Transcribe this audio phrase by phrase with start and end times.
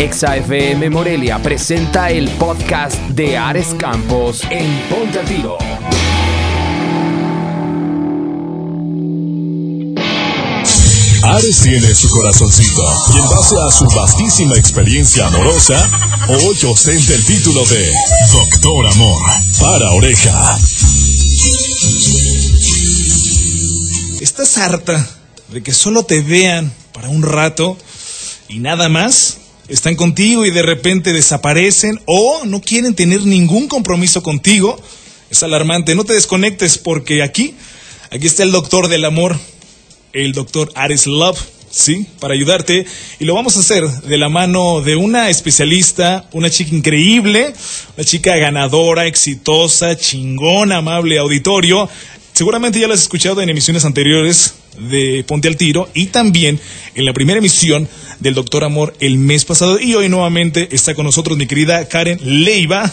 [0.00, 5.58] ExaFM Morelia presenta el podcast de Ares Campos en Ponte Tiro.
[11.24, 12.82] Ares tiene su corazoncito
[13.12, 15.90] y en base a su vastísima experiencia amorosa,
[16.28, 17.92] hoy ostenta el título de
[18.30, 19.20] Doctor Amor
[19.58, 20.58] para Oreja.
[24.20, 25.04] ¿Estás harta
[25.48, 27.76] de que solo te vean para un rato
[28.48, 29.37] y nada más?
[29.68, 34.80] Están contigo y de repente desaparecen o no quieren tener ningún compromiso contigo.
[35.30, 37.54] Es alarmante, no te desconectes porque aquí,
[38.10, 39.38] aquí está el doctor del amor,
[40.14, 41.38] el doctor Ares Love,
[41.70, 42.06] ¿sí?
[42.18, 42.86] Para ayudarte.
[43.18, 47.52] Y lo vamos a hacer de la mano de una especialista, una chica increíble,
[47.94, 51.90] una chica ganadora, exitosa, chingona, amable auditorio.
[52.32, 56.58] Seguramente ya la has escuchado en emisiones anteriores de Ponte al Tiro y también
[56.94, 57.88] en la primera emisión
[58.20, 59.80] del Doctor Amor el mes pasado.
[59.80, 62.90] Y hoy nuevamente está con nosotros mi querida Karen Leiva,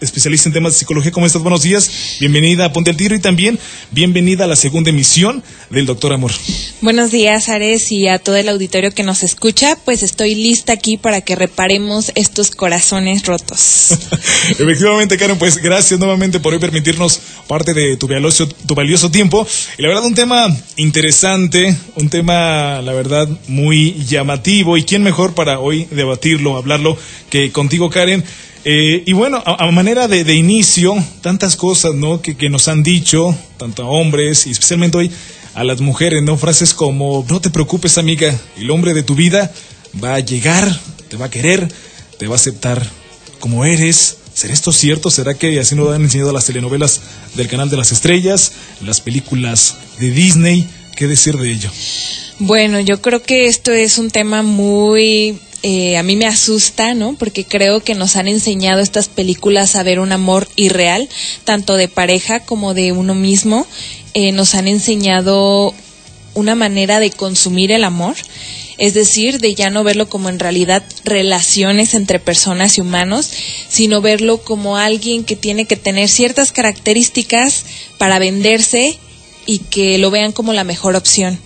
[0.00, 1.12] especialista en temas de psicología.
[1.12, 1.42] ¿Cómo estás?
[1.42, 1.90] Buenos días.
[2.20, 3.58] Bienvenida a Ponte al Tiro y también
[3.90, 6.32] bienvenida a la segunda emisión del Doctor Amor.
[6.80, 9.76] Buenos días, Ares, y a todo el auditorio que nos escucha.
[9.84, 13.88] Pues estoy lista aquí para que reparemos estos corazones rotos.
[14.50, 19.46] Efectivamente, Karen, pues gracias nuevamente por hoy permitirnos parte de tu valioso, tu valioso tiempo.
[19.78, 24.76] Y la verdad, un tema interesante, un tema, la verdad, muy llamativo.
[24.76, 26.96] ¿Y quién mejor para hoy debatirlo, hablarlo,
[27.28, 28.24] que contigo, Karen?
[28.64, 32.20] Eh, y bueno, a, manera de, de, inicio, tantas cosas ¿no?
[32.20, 35.10] que, que, nos han dicho, tanto a hombres y especialmente hoy
[35.54, 36.36] a las mujeres, ¿no?
[36.36, 39.50] Frases como, no te preocupes amiga, el hombre de tu vida
[40.02, 41.68] va a llegar, te va a querer,
[42.18, 42.86] te va a aceptar
[43.38, 44.18] como eres.
[44.32, 45.10] ¿Será esto cierto?
[45.10, 47.00] ¿Será que así nos han enseñado las telenovelas
[47.34, 50.68] del Canal de las Estrellas, las películas de Disney?
[50.96, 51.70] ¿Qué decir de ello?
[52.38, 57.14] Bueno, yo creo que esto es un tema muy eh, a mí me asusta, ¿no?
[57.16, 61.08] Porque creo que nos han enseñado estas películas a ver un amor irreal,
[61.44, 63.66] tanto de pareja como de uno mismo.
[64.14, 65.74] Eh, nos han enseñado
[66.32, 68.16] una manera de consumir el amor,
[68.78, 73.30] es decir, de ya no verlo como en realidad relaciones entre personas y humanos,
[73.68, 77.64] sino verlo como alguien que tiene que tener ciertas características
[77.98, 78.98] para venderse
[79.44, 81.38] y que lo vean como la mejor opción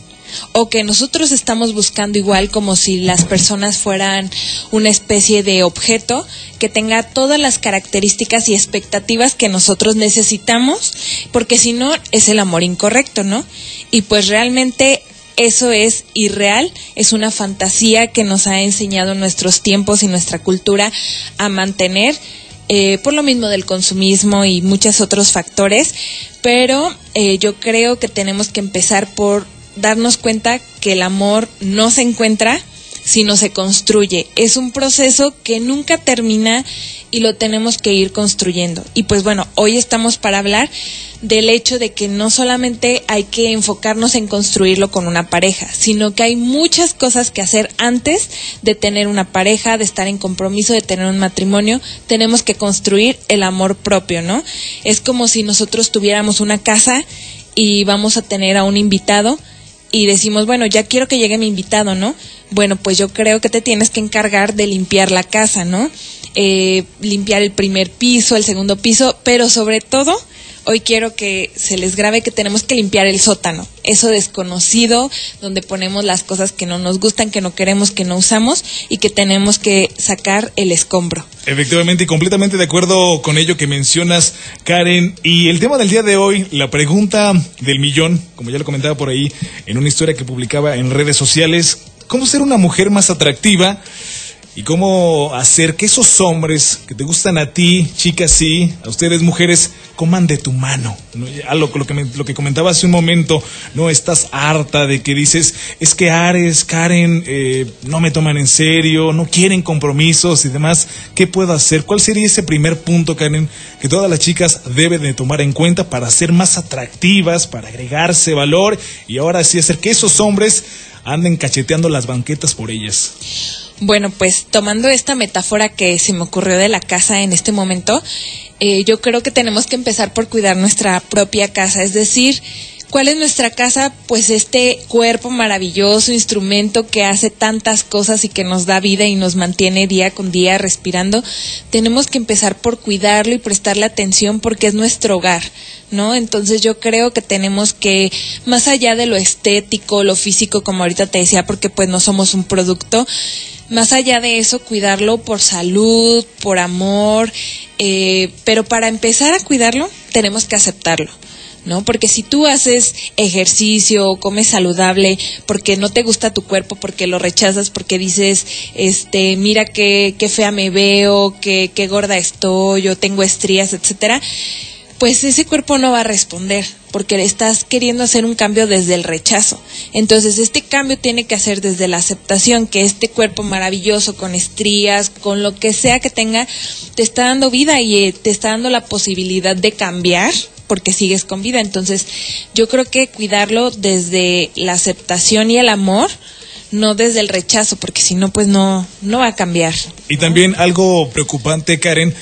[0.52, 4.30] o que nosotros estamos buscando igual como si las personas fueran
[4.70, 6.26] una especie de objeto
[6.58, 10.94] que tenga todas las características y expectativas que nosotros necesitamos,
[11.32, 13.44] porque si no es el amor incorrecto, ¿no?
[13.90, 15.02] Y pues realmente
[15.36, 20.92] eso es irreal, es una fantasía que nos ha enseñado nuestros tiempos y nuestra cultura
[21.38, 22.16] a mantener.
[22.68, 25.94] Eh, por lo mismo del consumismo y muchos otros factores,
[26.40, 29.46] pero eh, yo creo que tenemos que empezar por
[29.76, 32.60] darnos cuenta que el amor no se encuentra,
[33.04, 34.26] sino se construye.
[34.34, 36.64] Es un proceso que nunca termina
[37.10, 38.82] y lo tenemos que ir construyendo.
[38.94, 40.68] Y pues bueno, hoy estamos para hablar
[41.22, 46.14] del hecho de que no solamente hay que enfocarnos en construirlo con una pareja, sino
[46.14, 48.30] que hay muchas cosas que hacer antes
[48.62, 51.80] de tener una pareja, de estar en compromiso, de tener un matrimonio.
[52.06, 54.42] Tenemos que construir el amor propio, ¿no?
[54.82, 57.04] Es como si nosotros tuviéramos una casa
[57.54, 59.38] y vamos a tener a un invitado
[59.94, 62.16] y decimos, bueno, ya quiero que llegue mi invitado, ¿no?
[62.50, 65.88] Bueno, pues yo creo que te tienes que encargar de limpiar la casa, ¿no?
[66.34, 70.12] Eh, limpiar el primer piso, el segundo piso, pero sobre todo,
[70.64, 75.10] hoy quiero que se les grabe que tenemos que limpiar el sótano, eso desconocido,
[75.40, 78.98] donde ponemos las cosas que no nos gustan, que no queremos, que no usamos y
[78.98, 81.24] que tenemos que sacar el escombro.
[81.46, 85.14] Efectivamente y completamente de acuerdo con ello que mencionas, Karen.
[85.22, 88.96] Y el tema del día de hoy, la pregunta del millón, como ya lo comentaba
[88.96, 89.32] por ahí
[89.66, 93.82] en una historia que publicaba en redes sociales, ¿cómo ser una mujer más atractiva?
[94.56, 99.22] Y cómo hacer que esos hombres que te gustan a ti, chicas sí, a ustedes
[99.22, 100.96] mujeres, coman de tu mano.
[101.14, 101.26] ¿no?
[101.54, 103.42] Lo, lo, que me, lo, que comentaba hace un momento,
[103.74, 108.46] no estás harta de que dices, es que Ares, Karen, eh, no me toman en
[108.46, 110.88] serio, no quieren compromisos y demás.
[111.14, 111.84] ¿Qué puedo hacer?
[111.84, 113.48] ¿Cuál sería ese primer punto, Karen,
[113.80, 118.34] que todas las chicas deben de tomar en cuenta para ser más atractivas, para agregarse
[118.34, 118.78] valor
[119.08, 120.64] y ahora sí hacer que esos hombres
[121.04, 123.63] anden cacheteando las banquetas por ellas?
[123.86, 128.02] Bueno, pues tomando esta metáfora que se me ocurrió de la casa en este momento,
[128.58, 132.40] eh, yo creo que tenemos que empezar por cuidar nuestra propia casa, es decir,
[132.94, 133.92] ¿Cuál es nuestra casa?
[134.06, 139.16] Pues este cuerpo maravilloso, instrumento que hace tantas cosas y que nos da vida y
[139.16, 141.24] nos mantiene día con día respirando.
[141.70, 145.42] Tenemos que empezar por cuidarlo y prestarle atención porque es nuestro hogar,
[145.90, 146.14] ¿no?
[146.14, 148.12] Entonces yo creo que tenemos que,
[148.46, 152.32] más allá de lo estético, lo físico, como ahorita te decía, porque pues no somos
[152.32, 153.08] un producto,
[153.70, 157.32] más allá de eso, cuidarlo por salud, por amor,
[157.78, 161.10] eh, pero para empezar a cuidarlo tenemos que aceptarlo.
[161.64, 161.82] ¿no?
[161.84, 167.18] Porque si tú haces ejercicio, comes saludable, porque no te gusta tu cuerpo, porque lo
[167.18, 172.96] rechazas, porque dices, este, mira qué, qué fea me veo, qué, qué gorda estoy, yo
[172.96, 174.20] tengo estrías, etcétera,
[174.98, 179.02] pues ese cuerpo no va a responder porque estás queriendo hacer un cambio desde el
[179.02, 179.60] rechazo.
[179.92, 185.10] Entonces, este cambio tiene que hacer desde la aceptación que este cuerpo maravilloso con estrías,
[185.10, 186.46] con lo que sea que tenga,
[186.94, 190.32] te está dando vida y eh, te está dando la posibilidad de cambiar
[190.66, 191.60] porque sigues con vida.
[191.60, 192.06] Entonces,
[192.54, 196.10] yo creo que cuidarlo desde la aceptación y el amor,
[196.70, 199.74] no desde el rechazo, porque si no, pues no, no va a cambiar.
[200.08, 202.14] Y también algo preocupante, Karen,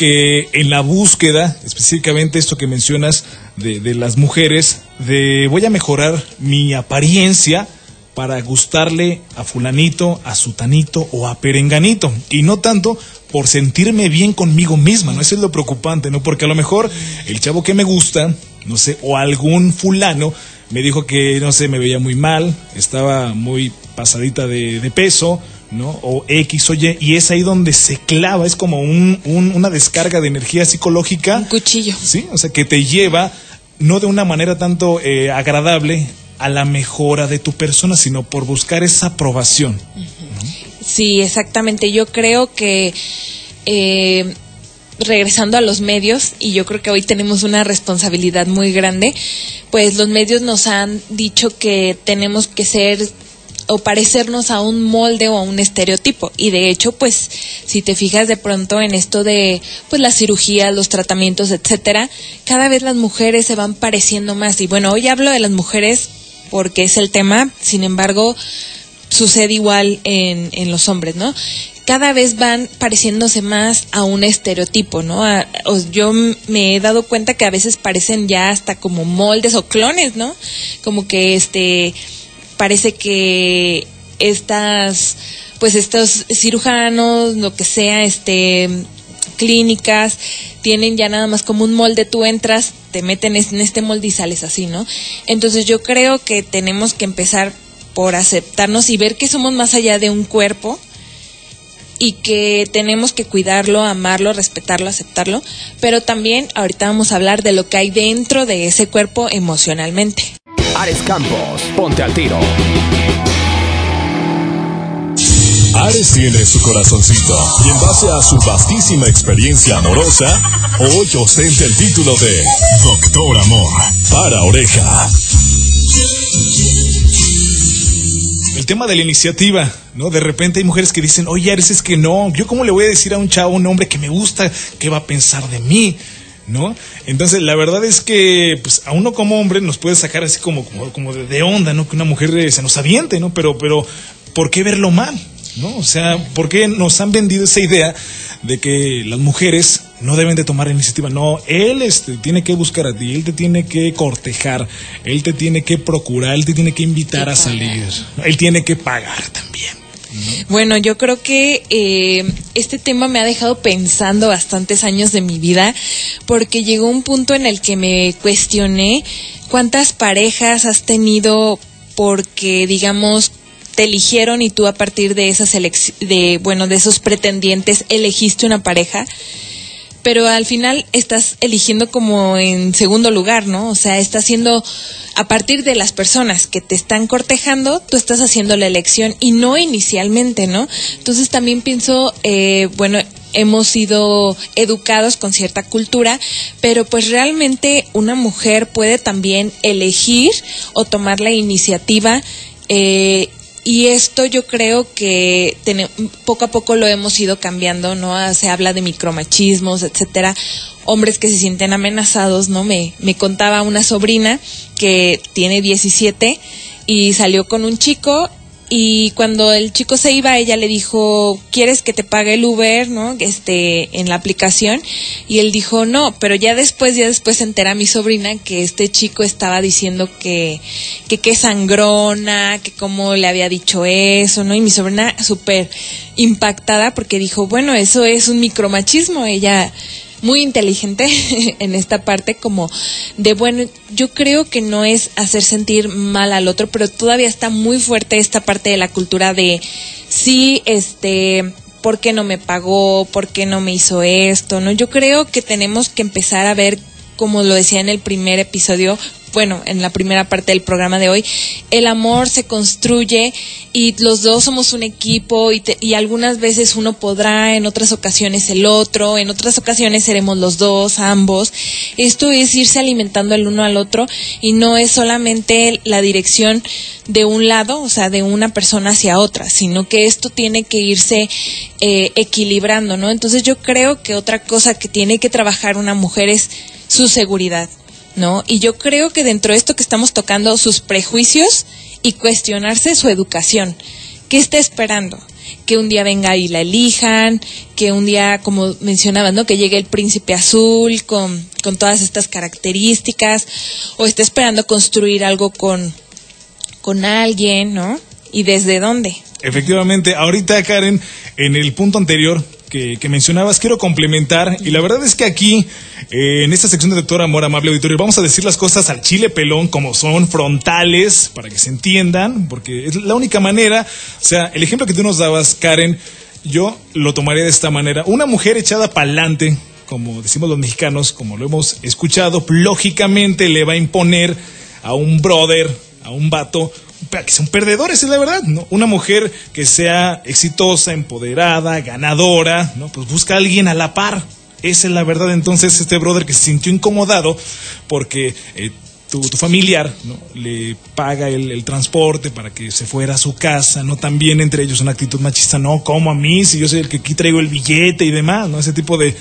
[0.00, 3.26] que en la búsqueda, específicamente esto que mencionas
[3.58, 7.68] de, las mujeres, de voy a mejorar mi apariencia
[8.14, 12.96] para gustarle a fulanito, a sutanito o a perenganito, y no tanto
[13.30, 15.20] por sentirme bien conmigo misma, ¿no?
[15.20, 16.22] Eso es lo preocupante, ¿no?
[16.22, 16.90] Porque a lo mejor
[17.26, 20.32] el chavo que me gusta, no sé, o algún fulano
[20.70, 25.90] me dijo que, no sé, me veía muy mal, estaba muy pasadita de peso, ¿no?
[26.02, 29.70] O X o Y, y es ahí donde se clava, es como un, un, una
[29.70, 31.38] descarga de energía psicológica.
[31.38, 31.94] Un cuchillo.
[32.00, 33.32] Sí, o sea, que te lleva,
[33.78, 36.06] no de una manera tanto eh, agradable,
[36.38, 39.78] a la mejora de tu persona, sino por buscar esa aprobación.
[39.94, 40.84] Uh -huh.
[40.84, 41.92] Sí, exactamente.
[41.92, 42.94] Yo creo que...
[43.66, 44.34] Eh,
[45.00, 49.14] regresando a los medios, y yo creo que hoy tenemos una responsabilidad muy grande,
[49.70, 53.08] pues los medios nos han dicho que tenemos que ser
[53.70, 56.32] o parecernos a un molde o a un estereotipo.
[56.36, 57.30] Y de hecho, pues,
[57.64, 62.10] si te fijas de pronto en esto de pues las cirugías, los tratamientos, etcétera,
[62.44, 64.60] cada vez las mujeres se van pareciendo más.
[64.60, 66.08] Y bueno, hoy hablo de las mujeres
[66.50, 68.34] porque es el tema, sin embargo,
[69.08, 71.32] sucede igual en, en los hombres, ¿no?
[71.90, 75.24] cada vez van pareciéndose más a un estereotipo, ¿no?
[75.90, 80.14] Yo me he dado cuenta que a veces parecen ya hasta como moldes o clones,
[80.14, 80.36] ¿no?
[80.84, 81.92] Como que este
[82.60, 83.86] parece que
[84.18, 85.16] estas
[85.60, 88.68] pues estos cirujanos, lo que sea, este
[89.38, 90.18] clínicas
[90.60, 94.10] tienen ya nada más como un molde, tú entras, te meten en este molde y
[94.10, 94.86] sales así, ¿no?
[95.26, 97.54] Entonces yo creo que tenemos que empezar
[97.94, 100.78] por aceptarnos y ver que somos más allá de un cuerpo,
[101.98, 105.42] y que tenemos que cuidarlo, amarlo, respetarlo, aceptarlo,
[105.80, 110.39] pero también ahorita vamos a hablar de lo que hay dentro de ese cuerpo emocionalmente.
[110.76, 112.38] Ares Campos, ponte al tiro.
[115.74, 120.26] Ares tiene su corazoncito y en base a su vastísima experiencia amorosa,
[120.80, 122.44] hoy ostenta el título de
[122.82, 123.72] Doctor Amor
[124.10, 125.08] para Oreja
[128.56, 130.10] el tema de la iniciativa, ¿no?
[130.10, 132.84] De repente hay mujeres que dicen, oye, Ares, es que no, yo cómo le voy
[132.84, 135.60] a decir a un chavo, un hombre que me gusta, qué va a pensar de
[135.60, 135.96] mí,
[136.50, 136.74] ¿no?
[137.06, 140.64] Entonces, la verdad es que, pues, a uno como hombre nos puede sacar así como,
[140.64, 141.88] como, como de, onda, ¿no?
[141.88, 143.32] Que una mujer se nos aviente, ¿no?
[143.32, 143.86] Pero, pero,
[144.34, 145.18] ¿por qué verlo mal?
[145.56, 145.76] ¿No?
[145.76, 147.94] O sea, ¿por qué nos han vendido esa idea
[148.42, 151.10] de que las mujeres no deben de tomar iniciativa.
[151.10, 154.66] No, él este, tiene que buscar a ti, él te tiene que cortejar,
[155.04, 157.82] él te tiene que procurar, él te tiene que invitar a salir,
[158.24, 159.79] él tiene que pagar también.
[160.12, 160.44] ¿No?
[160.48, 162.24] Bueno, yo creo que eh,
[162.54, 165.74] este tema me ha dejado pensando bastantes años de mi vida
[166.26, 169.04] porque llegó un punto en el que me cuestioné
[169.48, 171.58] cuántas parejas has tenido
[171.94, 173.32] porque, digamos,
[173.74, 178.62] te eligieron y tú a partir de esas de bueno de esos pretendientes elegiste una
[178.62, 179.06] pareja
[180.02, 183.68] pero al final estás eligiendo como en segundo lugar, ¿no?
[183.68, 184.64] O sea, estás haciendo
[185.14, 189.32] a partir de las personas que te están cortejando, tú estás haciendo la elección y
[189.32, 190.68] no inicialmente, ¿no?
[190.98, 192.98] Entonces también pienso, eh, bueno,
[193.32, 196.18] hemos sido educados con cierta cultura,
[196.60, 200.30] pero pues realmente una mujer puede también elegir
[200.72, 202.22] o tomar la iniciativa
[202.68, 203.28] eh,
[203.64, 205.88] y esto yo creo que ten,
[206.24, 208.34] poco a poco lo hemos ido cambiando, ¿no?
[208.34, 210.34] Se habla de micromachismos, etcétera.
[210.86, 212.64] Hombres que se sienten amenazados, ¿no?
[212.64, 214.40] Me, me contaba una sobrina
[214.78, 216.40] que tiene 17
[216.86, 218.30] y salió con un chico
[218.72, 222.88] y cuando el chico se iba ella le dijo quieres que te pague el Uber
[222.88, 224.80] no este en la aplicación.
[225.26, 228.88] Y él dijo no pero ya después ya después se entera mi sobrina que este
[228.88, 230.60] chico estaba diciendo que
[231.08, 235.68] que qué sangrona que cómo le había dicho eso no y mi sobrina súper
[236.14, 239.72] impactada porque dijo bueno eso es un micromachismo ella
[240.22, 241.06] muy inteligente
[241.58, 242.70] en esta parte como
[243.16, 247.50] de bueno, yo creo que no es hacer sentir mal al otro, pero todavía está
[247.50, 249.60] muy fuerte esta parte de la cultura de
[250.08, 253.04] sí, este, ¿por qué no me pagó?
[253.04, 254.60] ¿Por qué no me hizo esto?
[254.60, 254.72] ¿No?
[254.72, 256.78] Yo creo que tenemos que empezar a ver
[257.20, 258.96] como lo decía en el primer episodio,
[259.32, 261.24] bueno, en la primera parte del programa de hoy,
[261.70, 263.32] el amor se construye
[263.72, 268.50] y los dos somos un equipo y, y, algunas veces uno podrá, en otras ocasiones
[268.50, 271.52] el otro, en otras ocasiones seremos los dos, ambos.
[271.96, 274.06] Esto es irse alimentando el uno al otro
[274.40, 276.62] y no es solamente la dirección
[277.06, 280.78] de un lado, o sea, de una persona hacia otra, sino que esto tiene que
[280.78, 281.28] irse
[281.80, 283.10] eh, equilibrando, ¿no?
[283.10, 286.50] Entonces yo creo que otra cosa que tiene que trabajar una mujer es
[286.88, 287.68] su seguridad
[288.16, 288.44] ¿no?
[288.46, 291.66] Y yo creo que dentro de esto que estamos tocando, sus prejuicios
[292.02, 293.76] y cuestionarse su educación.
[294.28, 295.18] ¿Qué está esperando?
[295.66, 297.40] Que un día venga y la elijan,
[297.74, 299.44] que un día, como mencionabas, ¿no?
[299.44, 303.46] Que llegue el príncipe azul con, con todas estas características,
[303.96, 305.92] o está esperando construir algo con,
[306.80, 307.98] con alguien, ¿no?
[308.32, 309.16] ¿Y desde dónde?
[309.42, 311.00] Efectivamente, ahorita Karen,
[311.36, 315.66] en el punto anterior que, mencionabas, quiero complementar, y la verdad es que aquí,
[316.10, 319.02] eh, en esta sección de Doctor Amor Amable Auditorio, vamos a decir las cosas al
[319.02, 324.24] chile pelón como son, frontales, para que se entiendan, porque es la única manera, o
[324.24, 325.98] sea, el ejemplo que tú nos dabas, Karen,
[326.44, 328.04] yo lo tomaría de esta manera.
[328.06, 333.64] Una mujer echada para adelante, como decimos los mexicanos, como lo hemos escuchado, lógicamente le
[333.64, 334.36] va a imponer
[334.82, 335.68] a un brother,
[336.04, 336.72] a un vato,
[337.08, 338.66] que son perdedores, es la verdad, ¿no?
[338.70, 342.88] Una mujer que sea exitosa, empoderada, ganadora, ¿no?
[342.88, 344.22] Pues busca a alguien a la par.
[344.62, 345.32] Esa es la verdad.
[345.32, 347.36] Entonces, este brother que se sintió incomodado
[347.88, 348.70] porque eh,
[349.10, 350.18] tu, familiar ¿no?
[350.34, 353.96] le paga el, transporte para que se fuera a su casa, ¿no?
[353.96, 356.98] También entre ellos una actitud machista, no, como a mí, si yo soy el que
[356.98, 358.58] aquí traigo el billete y demás, ¿no?
[358.58, 359.16] Ese tipo de,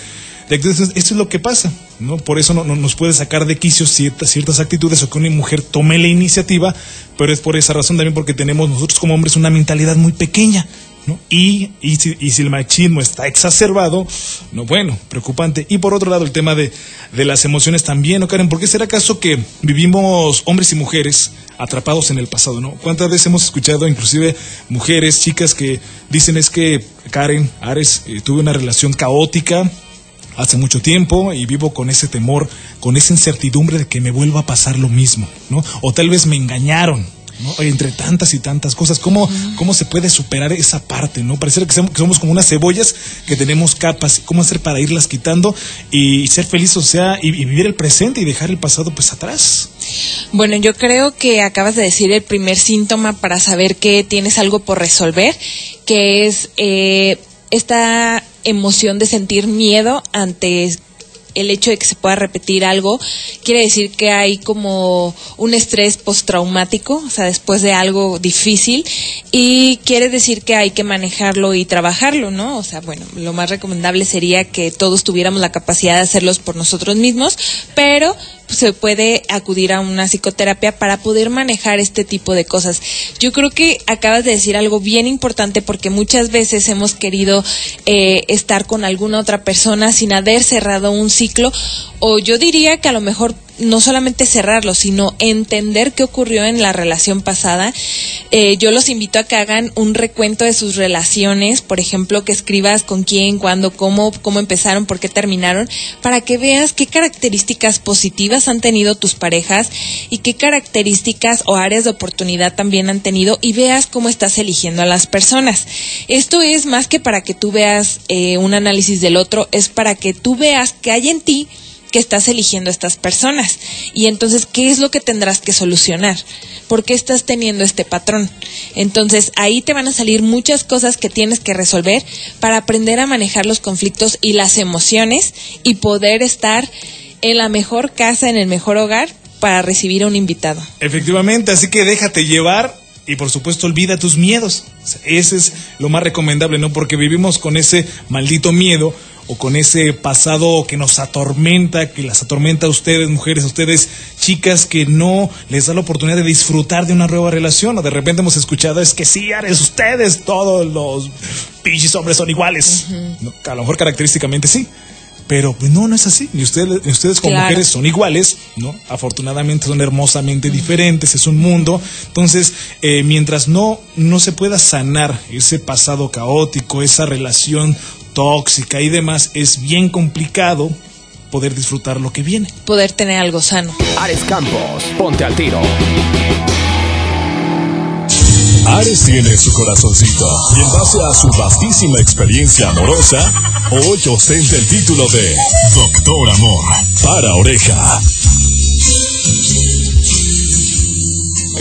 [0.49, 2.17] esto es lo que pasa, ¿no?
[2.17, 5.61] Por eso no, nos puede sacar de quicio ciertas, ciertas actitudes o que una mujer
[5.61, 6.75] tome la iniciativa,
[7.17, 10.67] pero es por esa razón también porque tenemos nosotros como hombres una mentalidad muy pequeña,
[11.05, 11.19] ¿no?
[11.29, 14.07] Y, y, si, y si el machismo está exacerbado,
[14.51, 15.65] no, bueno, preocupante.
[15.69, 16.71] Y por otro lado, el tema de,
[17.13, 18.49] de las emociones también, ¿no, Karen?
[18.49, 22.71] ¿Por qué será acaso que vivimos hombres y mujeres atrapados en el pasado, ¿no?
[22.71, 24.35] ¿Cuántas veces hemos escuchado inclusive
[24.69, 25.79] mujeres, chicas que
[26.09, 29.69] dicen es que Karen, Ares, eh, tuve una relación caótica,
[30.39, 34.41] hace mucho tiempo y vivo con ese temor, con esa incertidumbre de que me vuelva
[34.41, 35.63] a pasar lo mismo, ¿no?
[35.81, 37.05] O tal vez me engañaron,
[37.41, 37.55] ¿no?
[37.63, 41.37] Entre tantas y tantas cosas, ¿cómo, cómo se puede superar esa parte, ¿no?
[41.37, 42.95] Parece que somos, como unas cebollas
[43.27, 45.53] que tenemos capas, ¿cómo hacer para irlas quitando
[45.91, 49.69] y ser feliz, o sea, y, vivir el presente y dejar el pasado pues atrás?
[50.31, 54.59] Bueno, yo creo que acabas de decir el primer síntoma para saber que tienes algo
[54.59, 55.35] por resolver,
[55.85, 57.17] que es eh,
[57.51, 60.77] esta emoción de sentir miedo ante
[61.35, 62.99] el hecho de que se pueda repetir algo
[63.43, 68.85] quiere decir que hay como un estrés postraumático, o sea, después de algo difícil,
[69.31, 72.57] y quiere decir que hay que manejarlo y trabajarlo, ¿no?
[72.57, 76.55] O sea, bueno, lo más recomendable sería que todos tuviéramos la capacidad de hacerlos por
[76.55, 77.37] nosotros mismos,
[77.75, 78.15] pero
[78.49, 82.81] se puede acudir a una psicoterapia para poder manejar este tipo de cosas.
[83.19, 87.43] Yo creo que acabas de decir algo bien importante porque muchas veces hemos querido
[87.85, 91.51] eh, estar con alguna otra persona sin haber cerrado un ciclo
[91.99, 96.61] o yo diría que a lo mejor no solamente cerrarlo, sino entender qué ocurrió en
[96.61, 97.73] la relación pasada.
[98.31, 102.31] Eh, yo los invito a que hagan un recuento de sus relaciones, por ejemplo, que
[102.31, 105.69] escribas con quién, cuándo, cómo, cómo empezaron, por qué terminaron,
[106.01, 109.69] para que veas qué características positivas han tenido tus parejas
[110.09, 114.81] y qué características o áreas de oportunidad también han tenido y veas cómo estás eligiendo
[114.81, 115.67] a las personas.
[116.07, 119.95] Esto es más que para que tú veas eh, un análisis del otro, es para
[119.95, 121.47] que tú veas qué hay en ti
[121.91, 123.59] que estás eligiendo a estas personas.
[123.93, 126.17] Y entonces, ¿qué es lo que tendrás que solucionar?
[126.67, 128.29] ¿Por qué estás teniendo este patrón?
[128.75, 132.03] Entonces, ahí te van a salir muchas cosas que tienes que resolver
[132.39, 136.69] para aprender a manejar los conflictos y las emociones y poder estar
[137.21, 140.61] en la mejor casa, en el mejor hogar para recibir a un invitado.
[140.79, 142.77] Efectivamente, así que déjate llevar
[143.09, 144.65] y por supuesto olvida tus miedos.
[145.03, 146.71] ese es lo más recomendable, ¿no?
[146.71, 148.93] Porque vivimos con ese maldito miedo
[149.29, 153.87] o con ese pasado que nos atormenta, que las atormenta a ustedes, mujeres, a ustedes,
[154.19, 157.77] chicas, que no les da la oportunidad de disfrutar de una nueva relación.
[157.77, 161.11] O de repente hemos escuchado, es que sí, Ares, ustedes, todos los
[161.61, 162.87] pinches hombres son iguales.
[163.45, 164.67] A lo mejor característicamente sí.
[165.27, 166.27] Pero pues no, no es así.
[166.33, 168.73] Y ustedes, ustedes como mujeres son iguales, ¿no?
[168.89, 171.79] Afortunadamente son hermosamente diferentes, es un mundo.
[172.07, 177.77] Entonces, eh, mientras no, no se pueda sanar ese pasado caótico, esa relación
[178.19, 180.69] tóxica y demás, es bien complicado
[181.31, 182.53] poder disfrutar lo que viene.
[182.65, 183.73] Poder tener algo sano.
[183.97, 185.57] Ares Campos, ponte al tiro.
[188.65, 193.21] Ares tiene su corazoncito y en base a su vastísima experiencia amorosa,
[193.71, 195.35] hoy ostenta el título de
[195.75, 196.65] Doctor Amor
[197.01, 198.01] para oreja.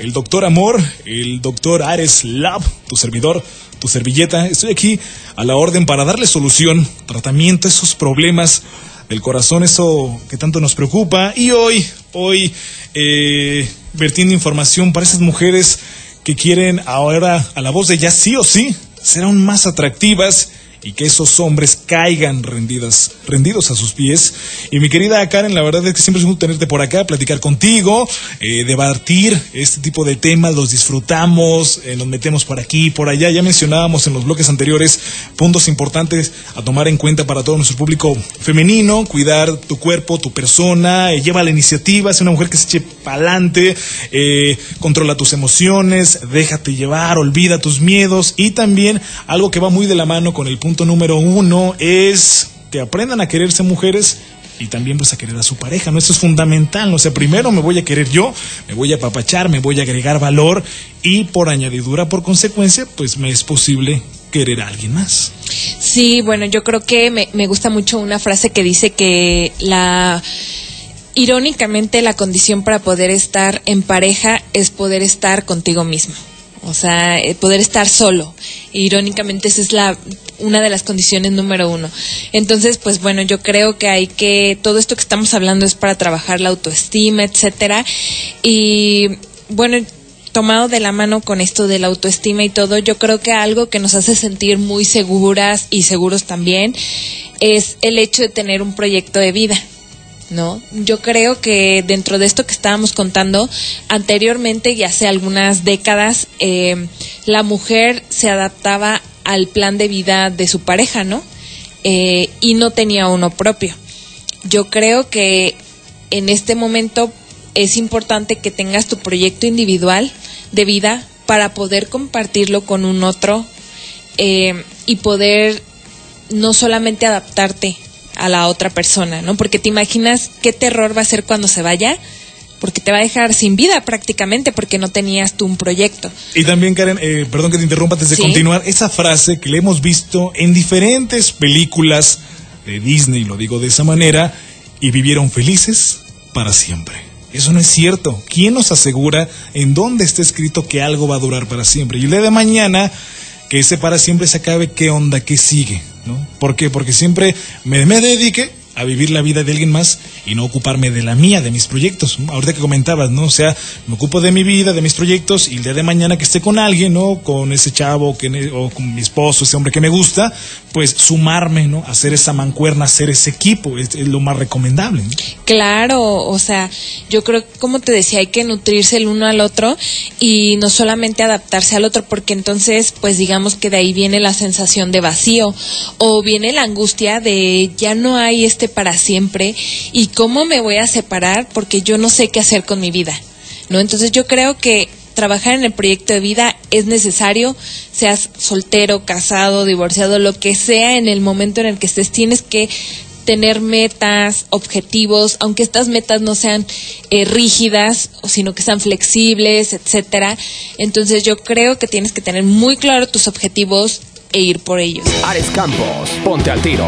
[0.02, 3.44] El doctor Amor, el doctor Ares Lab, tu servidor,
[3.78, 5.00] tu servilleta, estoy aquí
[5.38, 8.64] a la orden para darle solución, tratamiento a esos problemas
[9.08, 11.32] del corazón, eso que tanto nos preocupa.
[11.36, 12.52] Y hoy, hoy,
[12.92, 15.78] eh, vertiendo información para esas mujeres
[16.24, 20.50] que quieren ahora a la voz de ya sí o sí ser aún más atractivas
[20.82, 24.34] y que esos hombres caigan rendidas, rendidos a sus pies.
[24.70, 27.06] Y mi querida Karen, la verdad es que siempre es un gusto tenerte por acá,
[27.06, 28.08] platicar contigo,
[28.40, 33.30] eh, debatir este tipo de temas, los disfrutamos, eh, nos metemos por aquí, por allá.
[33.30, 35.00] Ya mencionábamos en los bloques anteriores
[35.36, 40.32] puntos importantes a tomar en cuenta para todo nuestro público femenino, cuidar tu cuerpo, tu
[40.32, 43.76] persona, eh, lleva la iniciativa, es una mujer que se eche pa'lante,
[44.12, 49.86] eh, controla tus emociones, déjate llevar, olvida tus miedos y también algo que va muy
[49.86, 54.18] de la mano con el punto punto número uno es que aprendan a quererse mujeres
[54.58, 55.98] y también pues a querer a su pareja, ¿no?
[55.98, 56.92] Eso es fundamental.
[56.92, 58.34] O sea, primero me voy a querer yo,
[58.68, 60.62] me voy a apapachar, me voy a agregar valor
[61.02, 65.32] y por añadidura, por consecuencia, pues me es posible querer a alguien más.
[65.80, 70.22] Sí, bueno, yo creo que me, me gusta mucho una frase que dice que la...
[71.14, 76.14] Irónicamente, la condición para poder estar en pareja es poder estar contigo mismo.
[76.64, 78.34] O sea, eh, poder estar solo.
[78.72, 79.96] Irónicamente, esa es la
[80.38, 81.90] una de las condiciones número uno.
[82.32, 85.96] Entonces, pues bueno, yo creo que hay que todo esto que estamos hablando es para
[85.96, 87.84] trabajar la autoestima, etcétera.
[88.42, 89.08] Y
[89.48, 89.78] bueno,
[90.32, 93.68] tomado de la mano con esto de la autoestima y todo, yo creo que algo
[93.68, 96.74] que nos hace sentir muy seguras y seguros también
[97.40, 99.60] es el hecho de tener un proyecto de vida.
[100.30, 100.60] ¿No?
[100.72, 103.48] Yo creo que dentro de esto que estábamos contando
[103.88, 106.86] anteriormente y hace algunas décadas, eh,
[107.26, 111.22] la mujer se adaptaba al plan de vida de su pareja, ¿no?
[111.84, 113.74] Eh, y no tenía uno propio.
[114.44, 115.54] Yo creo que
[116.10, 117.12] en este momento
[117.54, 120.10] es importante que tengas tu proyecto individual
[120.52, 123.44] de vida para poder compartirlo con un otro
[124.16, 125.62] eh, y poder
[126.30, 127.76] no solamente adaptarte
[128.18, 129.36] a la otra persona, ¿no?
[129.36, 131.98] Porque te imaginas qué terror va a ser cuando se vaya,
[132.60, 136.10] porque te va a dejar sin vida prácticamente porque no tenías tú un proyecto.
[136.34, 139.58] Y también, Karen, eh, perdón que te interrumpa antes de continuar, esa frase que le
[139.58, 142.20] hemos visto en diferentes películas
[142.66, 144.34] de Disney, lo digo de esa manera,
[144.80, 146.00] y vivieron felices
[146.32, 146.96] para siempre.
[147.32, 148.22] Eso no es cierto.
[148.28, 151.98] ¿Quién nos asegura en dónde está escrito que algo va a durar para siempre?
[151.98, 152.90] Y el día de mañana,
[153.48, 155.20] que ese para siempre se acabe, ¿qué onda?
[155.20, 155.82] ¿Qué sigue?
[156.38, 156.70] ¿Por qué?
[156.70, 160.90] Porque siempre me, me dedique a vivir la vida de alguien más y no ocuparme
[160.90, 162.18] de la mía, de mis proyectos.
[162.28, 163.24] Ahorita que comentabas, ¿no?
[163.24, 166.16] O sea, me ocupo de mi vida, de mis proyectos y el día de mañana
[166.16, 167.20] que esté con alguien, ¿no?
[167.22, 170.32] Con ese chavo que, o con mi esposo, ese hombre que me gusta,
[170.72, 171.82] pues sumarme, ¿no?
[171.86, 175.02] Hacer esa mancuerna, hacer ese equipo, es, lo más recomendable.
[175.44, 176.70] Claro, o sea,
[177.10, 179.76] yo creo como te decía, hay que nutrirse el uno al otro
[180.20, 184.34] y no solamente adaptarse al otro, porque entonces, pues digamos que de ahí viene la
[184.34, 185.54] sensación de vacío
[185.98, 189.54] o viene la angustia de ya no hay este para siempre
[189.92, 193.18] y cómo me voy a separar porque yo no sé qué hacer con mi vida.
[193.68, 193.80] ¿No?
[193.80, 197.56] Entonces yo creo que trabajar en el proyecto de vida es necesario,
[197.92, 202.40] seas soltero, casado, divorciado, lo que sea en el momento en el que estés, tienes
[202.40, 202.68] que
[203.28, 206.64] tener metas, objetivos, aunque estas metas no sean
[207.10, 210.34] eh, rígidas, sino que sean flexibles, etcétera.
[210.78, 214.00] Entonces yo creo que tienes que tener muy claro tus objetivos
[214.32, 215.04] e ir por ellos.
[215.24, 216.86] Ares Campos, ponte al tiro.